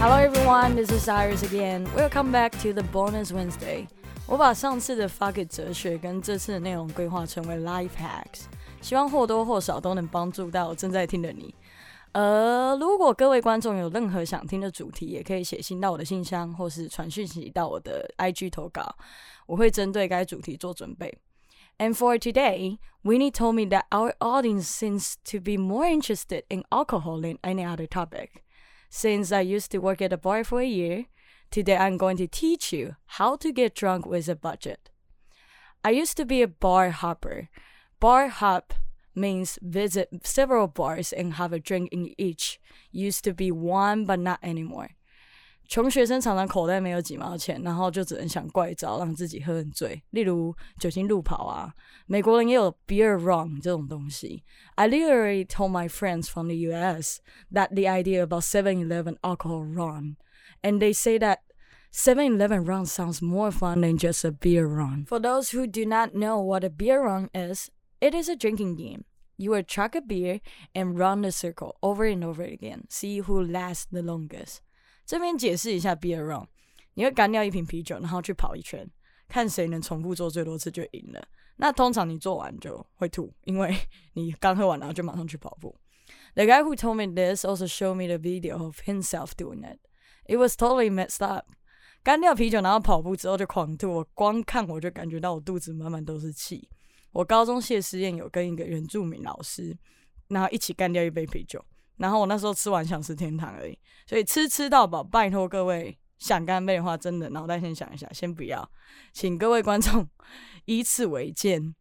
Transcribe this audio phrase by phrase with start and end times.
[0.00, 1.84] Hello everyone, this is Iris again.
[1.92, 3.88] Welcome back to the Bonus Wednesday.
[4.28, 8.42] 我把上次的 Fuck It 哲学跟这次的内容规划成为 Life Hacks，
[8.80, 11.52] 希望或多或少都能帮助到正在听的你。
[12.12, 18.94] 呃，如果各位观众有任何想听的主题，也可以写信到我的信箱，或是传讯息到我的 IG 投稿，
[19.48, 21.12] 我会针对该主题做准备。
[21.78, 27.20] And for today, Winnie told me that our audience seems to be more interested in alcohol
[27.20, 28.44] than any other topic.
[28.90, 31.06] Since I used to work at a bar for a year,
[31.50, 34.90] today I'm going to teach you how to get drunk with a budget.
[35.84, 37.48] I used to be a bar hopper.
[38.00, 38.74] Bar hop
[39.14, 42.60] means visit several bars and have a drink in each.
[42.90, 44.90] Used to be one, but not anymore.
[45.67, 51.73] 穷学生常常口袋没有几毛钱，然后就只能想怪招让自己喝很醉，例如酒精路跑啊。
[52.05, 54.43] 美国人也有 beer run 这种东西。
[54.75, 57.21] I literally told my friends from the U.S.
[57.51, 60.17] that the idea about 7-Eleven alcohol run,
[60.61, 61.39] and they say that
[61.93, 65.05] 7-Eleven run sounds more fun than just a beer run.
[65.05, 68.75] For those who do not know what a beer run is, it is a drinking
[68.75, 69.05] game.
[69.37, 70.41] You will chug a beer
[70.75, 74.61] and run the circle over and over again, see who lasts the longest.
[75.08, 76.46] 这边解释一下，be around，
[76.92, 78.86] 你会干掉一瓶啤酒，然后去跑一圈，
[79.26, 81.28] 看谁能重复做最多次就赢了。
[81.56, 83.74] 那通常你做完就会吐，因为
[84.12, 85.74] 你刚喝完然后就马上去跑步。
[86.34, 89.78] The guy who told me this also showed me the video of himself doing it.
[90.26, 91.46] It was totally messed up.
[92.02, 96.68] 干掉啤酒然后跑步之后就狂吐，我光看我就感觉到我肚子满满都是气。
[97.12, 99.74] 我高中谢师宴有跟一个原住民老师，
[100.28, 101.64] 然后一起干掉一杯啤酒。
[101.98, 108.68] 然后我那时候吃完想吃天堂而已，所以吃吃到饱，拜托各位想干杯的话，真的脑袋先想一下，先不要，
[109.12, 110.08] 请各位观众
[110.64, 111.74] 以此为鉴。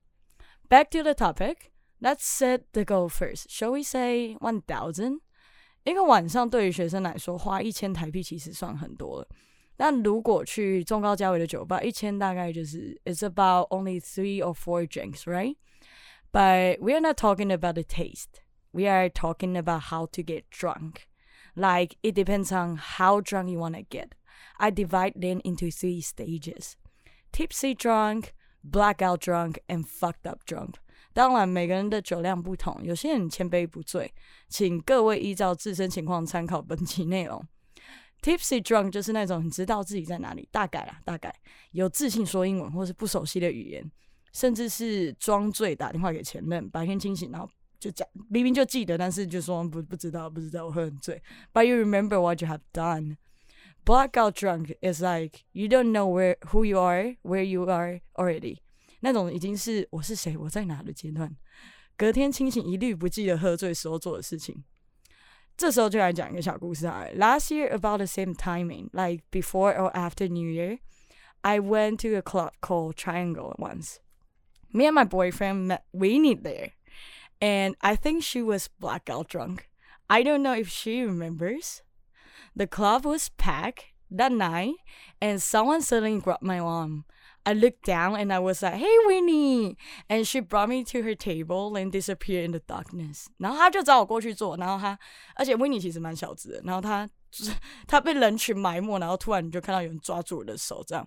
[0.70, 1.56] Back to the topic,
[2.02, 3.46] let's set the goal first.
[3.48, 5.22] Shall we say one thousand？
[5.84, 9.28] 一个晚上对于学生来说，花一千台币其实算很多了。
[9.78, 15.56] 但如果去中高价位的酒吧，一千大概就是 it's about only three or four drinks, right?
[16.32, 18.42] But we are not talking about the taste
[18.78, 21.08] we are talking about how to get drunk.
[21.56, 24.10] Like, it depends on how drunk you want to get.
[24.60, 26.76] I divide them into three stages
[27.32, 28.34] tipsy drunk,
[28.64, 30.76] blackout drunk, and fucked up drunk.
[31.14, 34.14] 当然，每个人的酒量不同，有些人千杯不醉，
[34.48, 37.44] 请各位依照自身情况参考本期内容。
[38.22, 41.34] Tipsy drunk 就是那种你知道自己在哪里，大概啦，大概
[41.72, 43.92] 有自信说英文或是不熟悉的语言，
[44.32, 51.21] 甚至是装醉打电话给前任，白天清醒，然后就讲明明就记得，但是就说不不知道不知道，我喝很醉。
[51.53, 53.17] But you remember what you have done.
[53.85, 58.59] Blackout drunk is like you don't know where who you are, where you are already.
[59.01, 61.37] 那种已经是我是谁，我在哪的阶段。
[61.97, 64.63] 隔天清醒，一律不记得喝醉时候做的事情。
[65.57, 67.05] 这时候就来讲一个小故事啊。
[67.17, 70.79] Last year about the same timing, like before or after New Year,
[71.43, 73.97] I went to a club called Triangle once.
[74.73, 76.71] Me and my boyfriend met Winnie there
[77.41, 79.69] and I think she was blackout drunk.
[80.09, 81.83] I don't know if she remembers.
[82.55, 84.75] The club was packed that night,
[85.21, 87.05] and someone suddenly grabbed my arm.
[87.45, 89.77] I looked down and I was like, "Hey, Winnie!"
[90.09, 93.27] And she brought me to her table and disappeared in the darkness.
[93.39, 94.97] 然后他就找我过去坐，然后他，
[95.35, 97.09] 而且 Winnie 其实蛮小只的，然后他
[97.89, 101.05] 他被人群埋没，然后突然你就看到有人抓住我的手这样，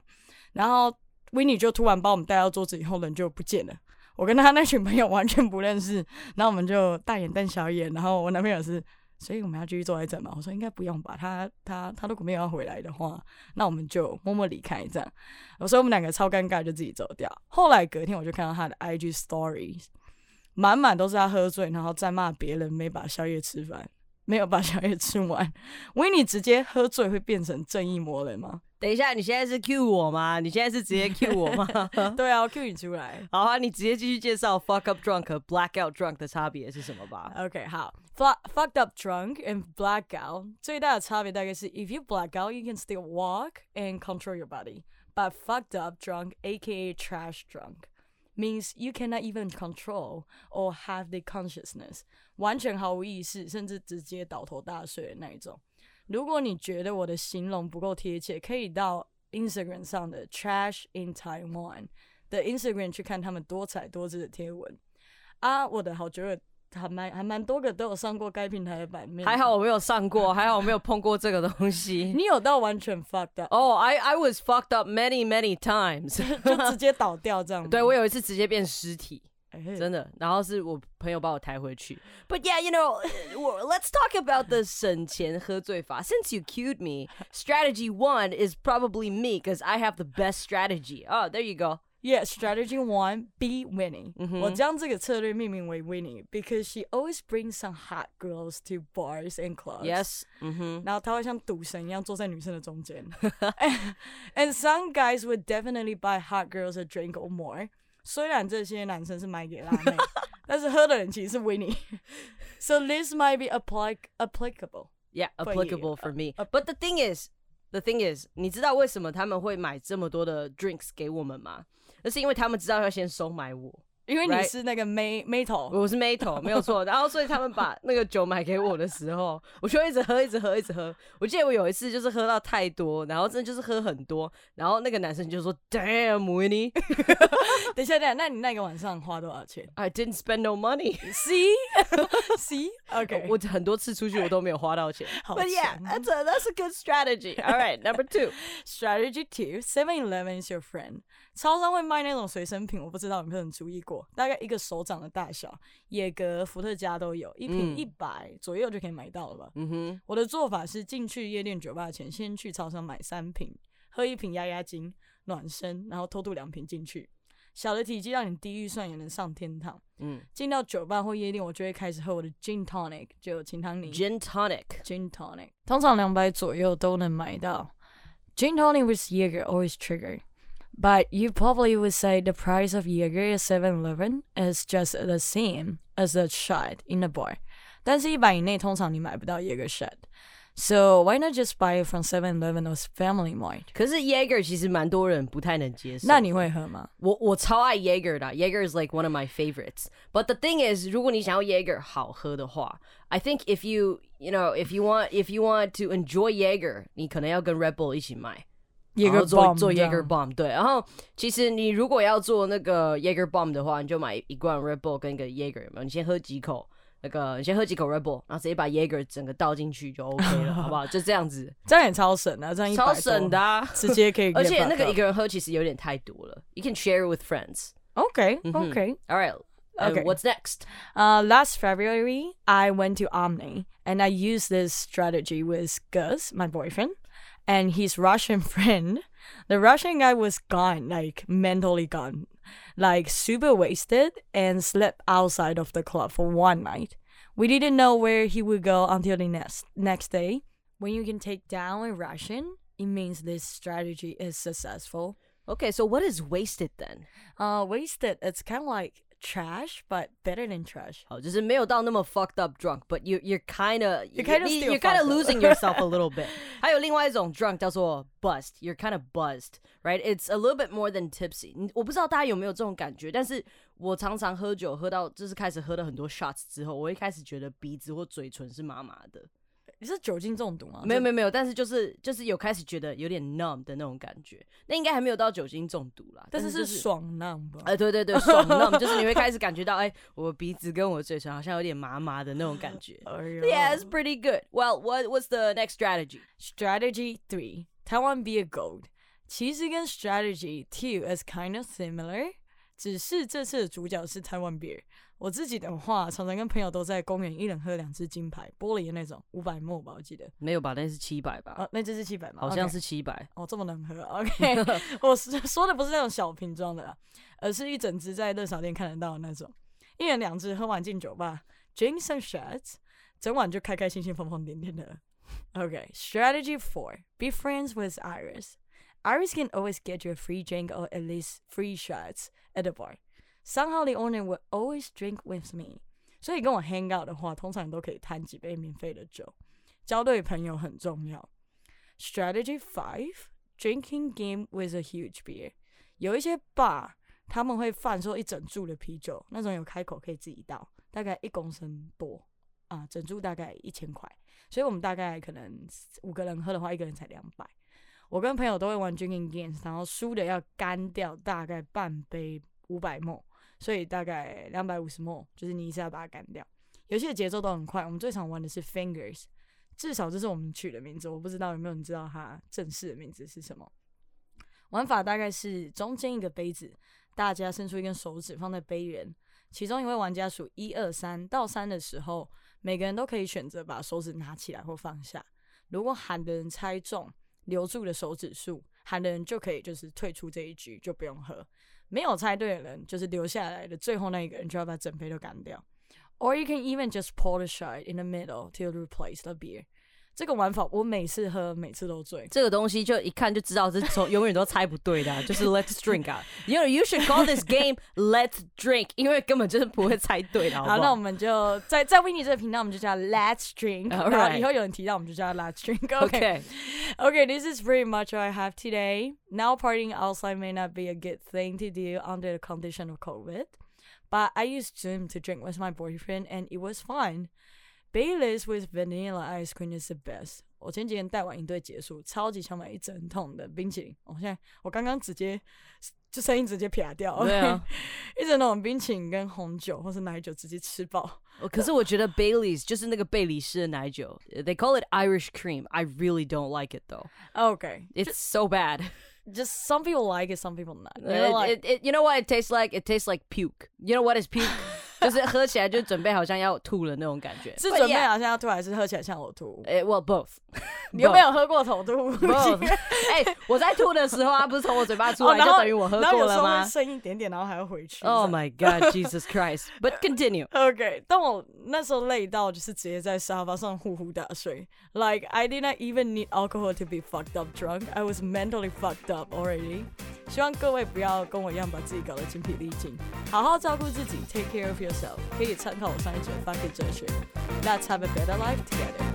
[0.52, 0.94] 然后
[1.32, 3.74] Winnie 就突然把我们带到桌子以后，人就不见了。
[4.21, 6.05] 我跟他那群朋友完全不认识，
[6.37, 8.85] 然后我们就大眼瞪小眼，然后我男朋友是，
[9.19, 10.31] 所以我们要继续坐在这嘛？
[10.37, 13.19] 我说应该不用吧，他他他如果没有要回来的话，
[13.55, 15.13] 那我们就默默离开这样。
[15.59, 17.27] 我说我们两个超尴尬，就自己走掉。
[17.49, 19.83] 后来隔天我就看到他的 IG story，
[20.53, 23.89] 满满都是他喝醉，然后再骂别人没把宵夜吃饭，
[24.26, 25.52] 没有把宵夜吃完。
[25.96, 28.62] 维尼直接喝醉会变成正义魔人吗？
[28.80, 30.40] 等一下，你现在是 Q 我吗？
[30.40, 31.66] 你现在是直接 Q 我吗？
[32.16, 33.28] 对啊，Q 你出来。
[33.32, 37.32] 好啊，你直接继续介绍 fuck up drunk 和 blackout drunk 的差别是什么吧？
[37.38, 44.48] OK，好，fucked up drunk and blackout 最大的差别大概是，if you black out, you can still walk and control your
[44.48, 44.84] body,
[45.16, 47.88] but fucked up drunk, aka trash drunk,
[48.37, 52.01] Means you cannot even control or have the consciousness，
[52.37, 55.61] 完全毫无意识，甚至直接倒头大睡的那一种。
[56.07, 61.87] 如果你觉得我的形容不够贴切，可以到 Instagram 上的 Trash in Taiwan
[62.29, 64.79] 的 Instagram 去看他们多彩多姿的贴文
[65.39, 65.67] 啊！
[65.67, 66.41] 我的好觉得
[66.74, 72.12] 还蛮还蛮多个都有上过该平台的版面，还好我没有上过，还好我没有碰过这个东西。
[72.16, 73.48] 你有到完全 fucked up？
[73.50, 77.70] 哦，I I was fucked up many many times，就直接倒掉这样。
[77.70, 79.22] 对我有一次直接变尸体。
[79.52, 80.12] 哎真的。
[80.20, 81.98] 然后是我朋友把我抬回去。
[82.28, 83.00] But yeah, you know,
[83.38, 86.02] well, let's talk about the 省钱喝醉法.
[86.02, 91.06] Since you cued me, strategy one is probably me because I have the best strategy.
[91.08, 91.80] Oh, there you go.
[92.02, 94.14] Yeah, strategy one, be Winnie.
[94.18, 99.86] 嗯哼我将这个策略命名为 Winnie because she always brings some hot girls to bars and clubs.
[99.86, 100.22] Yes.
[100.40, 100.84] 嗯哼。
[100.86, 103.04] 然 后他会像赌神一样坐在女生的中间。
[103.58, 103.96] and,
[104.36, 107.70] and some guys would definitely buy hot girls a drink or more.
[108.04, 109.98] 虽然这些男生是买给辣妹，
[110.46, 114.90] 但是喝的人其实是 Winnie。so this might be apply applicable.
[115.12, 115.96] Yeah, For applicable you.
[115.96, 116.36] for me.
[116.38, 117.30] Uh, But the thing is,
[117.72, 121.66] the thing is，你知道为什么他们会买这么多的 drinks 给我们吗？
[122.03, 123.73] 那是因为他们知道要先收买我，
[124.07, 126.85] 因为你.是那个妹妹头，我是 Mate 没有错。
[126.85, 130.95] 然后所以他们把那个酒买给我的时候，我就一直喝，一直喝，一直喝。
[131.21, 136.73] 我记得我有一次就是喝到太多，然后真的就是喝很多，然后那个男生就说：“Damn, Winnie,
[137.75, 140.99] 等一下，等一下，那你那个晚上花多少钱 I didn't spend no money。
[141.13, 141.53] ？See,
[142.37, 145.07] see, OK，我很多次出去我都没有花到钱。
[145.23, 147.41] 好 But yeah, that's a, that's a good strategy.
[147.41, 148.33] All right, number two.
[148.65, 151.03] Strategy two, Seven Eleven is your friend。
[151.41, 155.59] 超商会卖那种随身品，我不知道有没有人注意过，大概一个手掌的大小，
[155.89, 159.51] 野格、伏特加都有，一瓶嗯一百左右就可以买到了吧。
[159.55, 163.57] 嗯哼，我的做法是进去夜店酒吧前，先去超商买三瓶，
[163.89, 164.93] 喝一瓶压压惊、
[165.25, 167.09] 暖身，然后偷渡两瓶进去。
[167.55, 169.81] 小的体积让你低预算也能上天堂。
[170.01, 173.91] 嗯进到酒吧或夜店，我就会开始喝我的 gin tonic，就有清汤泥。
[173.91, 174.67] ，Gin tonic.
[174.85, 177.75] gin tonic，通常两百左右都能买到。
[178.37, 180.21] Gin tonic with Jaeger always trigger.
[180.80, 185.80] But you probably would say the price of Jaeger at 7-Eleven is just the same
[185.96, 187.38] as a shot in a bar.
[187.84, 189.94] 但是一百以内通常你买不到 Jaeger shot.
[190.58, 193.64] So why not just buy it from 7-Eleven or Family Mart?
[193.74, 196.08] 可是 Jaeger 其实蛮多人不太能接受。
[196.08, 196.90] 那你会喝吗？
[197.00, 199.88] 我我超爱 Jaeger 的，Jaeger is like one of my favorites.
[200.14, 202.80] But the thing is，如果你想要 Jaeger 好喝的话，
[203.10, 207.76] I think if you you know if you want if you want to enjoy Jaeger，你可能要跟 Red
[207.76, 208.46] Bull 一起买。
[209.00, 210.48] 然后 Jaeger 做 bomb 做这样 Jaeger bomb，对。
[210.48, 210.84] 然后
[211.18, 215.84] 其实你如果要做那个 Jaeger bomb 的话，你就买一罐 Red Bull 跟一个 Jaeger，有没有？
[215.84, 216.70] 你先喝几口
[217.02, 220.88] 那个，你先喝几口 Red Bull，然后直接把 Jaeger 整个倒进去就 OK 了，好不好？
[220.88, 223.66] 就这样子，这样也超省啊，这样一超省的、啊。
[223.74, 227.72] 直接可以 get 而且那 back 个 up 一个人喝其实有点太多了，You can share it with friends。
[227.96, 228.98] Okay, 嗯哼 okay.
[229.08, 229.34] All right.
[229.78, 230.04] Uh, Okay.
[230.04, 230.66] what's next?
[230.96, 236.48] Uh, last February, I went to Omni and I used this strategy with Gus, my
[236.48, 236.92] boyfriend,
[237.51, 239.01] and his Russian friend.
[239.49, 242.29] The Russian guy was gone, like mentally gone,
[242.77, 246.97] like super wasted and slept outside of the club for one night.
[247.35, 250.43] We didn't know where he would go until the next next day.
[250.79, 255.19] When you can take down a Russian, it means this strategy is successful.
[255.49, 257.07] Okay, so what is wasted then?
[257.37, 261.03] Uh, wasted, it's kind of like trash, but better than trash.
[261.09, 265.01] Oh, 好，就是没有到那么 fucked up drunk, but you you're kind of you kind of you're kind
[265.01, 266.27] of losing yourself a little bit.
[266.61, 268.55] 还有另外一种 drunk 叫做 buzzed.
[268.61, 270.01] you're kind of buzzed, right?
[270.03, 271.71] It's a little bit more than tipsy.
[271.75, 273.45] 我不知道大家有没有这种感觉，但是
[273.77, 279.25] 我常常喝酒喝到就是开始喝了很多 shots 之后，我一开始觉得鼻子或嘴唇是麻麻的。
[279.81, 280.83] 你是酒精中毒吗？
[280.85, 287.61] 没有没有没有，但是就是就是有开始觉得有点 numb 的那种感觉，那应该还没有到酒精中毒啦，但是是爽 numb 吧？
[287.65, 293.01] 哎，对对对，爽 numb 就是你会开始感觉到，哎，我鼻子跟我嘴唇好像有点麻麻的那种感觉。
[293.07, 294.43] 哎呦 Yeah, it's pretty good.
[294.51, 296.21] Well, what what's the next strategy?
[296.39, 298.85] Strategy three，台湾 Beer Gold，
[299.27, 302.35] 其实跟 Strategy two is kind of similar，
[302.81, 304.81] 只是这次的主角是台湾 Beer。
[305.19, 310.27] 我自己的话，常常跟朋友都在公园一人喝两支金牌玻璃的那种，五百沫吧，我记得。
[310.39, 310.73] 没有吧？
[310.73, 311.53] 那是七百吧？
[311.53, 312.41] 啊，那支是七百吗？
[312.41, 313.29] 好像是七百。
[313.35, 314.65] 哦，这么能喝？OK，
[315.07, 316.97] 我是说的不是那种小瓶装的啦，
[317.37, 319.53] 而是一整支在热炒店看得到的那种，
[319.99, 321.43] 一人两支，喝完进酒吧
[321.77, 322.77] ，drink some shots，
[323.21, 324.97] 整晚就开开心心、疯疯癫癫的。
[325.53, 328.55] OK，strategy、four: be friends with Iris.
[329.04, 332.72] Iris can always get you a free drink or at least free shots at the
[332.72, 332.96] bar.
[333.44, 335.82] Somehow the owner will always drink with me.
[336.20, 339.36] 所以跟我 hang out 的话，通常都可以摊几杯免费的酒。
[339.86, 341.30] 交对朋友很重要。
[342.00, 343.28] Strategy five:
[343.60, 345.52] drinking game with a huge beer.
[345.98, 346.94] 有一些 bar
[347.28, 352.28] 他们会贩售一整注的啤酒，那种有开口可以自己倒，大概一公升多
[352.70, 354.12] 啊，整注大概一千块。
[354.50, 355.68] 所以我们大概可能
[356.02, 357.48] 五个人喝的话，一个人才两百。
[358.11, 363.25] 我跟朋友都会玩 drinking games，然后输的要干掉大概半杯五百沫，
[363.59, 366.47] 所以大概两百五十沫，就是你一次要把它干掉。
[366.89, 369.27] 游戏的节奏都很快，我们最常玩的是 fingers，
[369.77, 373.71] 至少这是我们取的名字，我不知道有没有人知道它正式的名字是什么。
[374.71, 376.77] 玩法大概是中间一个杯子，
[377.15, 379.15] 大家伸出一根手指放在杯缘，
[379.53, 382.29] 其中一位玩家数一二三到三的时候，
[382.61, 385.25] 每个人都可以选择把手指拿起来或放下。
[385.69, 387.09] 如果喊的人猜中
[387.45, 391.47] 留住的手指数，喊的人就可以就是退出这一局，就不用喝。
[391.89, 395.65] 没有猜对的人，就是留下来的最后那一个人就要把整杯都干掉。
[396.19, 399.65] Or you can even just pour the shot in the middle to replace the beer.
[400.20, 402.26] 这个玩法我每次喝，每次都醉。
[402.32, 406.24] 这个东西就一看就知道，这从永远都猜不对的，就是 Let's drink 啊。
[406.46, 410.64] You know you should call this game Let's drink，因为根本就是不会猜对的。
[410.64, 413.90] 好，那我们就在在 Winnie 这个频道，我们就叫 Let's drink。
[413.90, 416.42] 然后以后有人提到，我们就叫 Let's drink。Okay.
[416.98, 419.16] Okay, this is pretty much what I have today.
[419.30, 423.00] Now partying outside may not be a good thing to do under the condition of
[423.02, 423.48] COVID,
[424.10, 427.28] but I used Zoom to drink with my boyfriend, and it was fun.
[427.92, 430.40] Baileys with vanilla ice cream is the best。
[430.60, 433.96] 我前几天带完营队结束，超级想买一整桶的冰淇淋。
[434.04, 435.40] 我现在我刚刚直接
[436.12, 437.64] 就声音直接撇掉，对啊，
[438.20, 441.22] 一整桶冰淇淋跟红酒或是奶酒直接吃饱。
[441.52, 445.66] 可是我觉得 Baileys 就是那个贝里斯的奶酒，They call it Irish cream.
[445.70, 447.06] I really don't like it though.
[447.34, 448.82] Okay, it's so bad.
[449.32, 451.00] Just some people like it, some people not.
[451.50, 452.74] It, it, you know what it tastes like?
[452.74, 453.70] It tastes like puke.
[453.80, 454.50] You know what is puke?
[455.01, 459.63] 就是喝起来就准备好像要吐了那种感觉，是准备好像要吐，还是喝起来像我吐？
[459.67, 460.29] 哎，Well both。
[460.93, 462.11] 你有没有喝过头吐。
[462.27, 466.65] 哎，我在吐的时候啊，不是从我嘴巴出来，就等于我喝过了吗？
[466.65, 468.05] 剩一点点，然后还要回去。
[468.05, 469.67] Oh my God, Jesus Christ!
[469.81, 470.49] But continue.
[470.49, 474.67] Okay，但我那时候累到就是直接在沙发上呼呼大睡。
[474.93, 477.85] Like I did not even need alcohol to be fucked up drunk.
[477.95, 479.85] I was mentally fucked up already.
[480.31, 482.97] 希望各位不要跟我一样把自己搞得精疲力尽，
[483.33, 485.19] 好好照顾自己，take care of yourself。
[485.37, 487.05] 可以参考我上一集的发给哲学。
[487.65, 489.10] Let's have a better life together.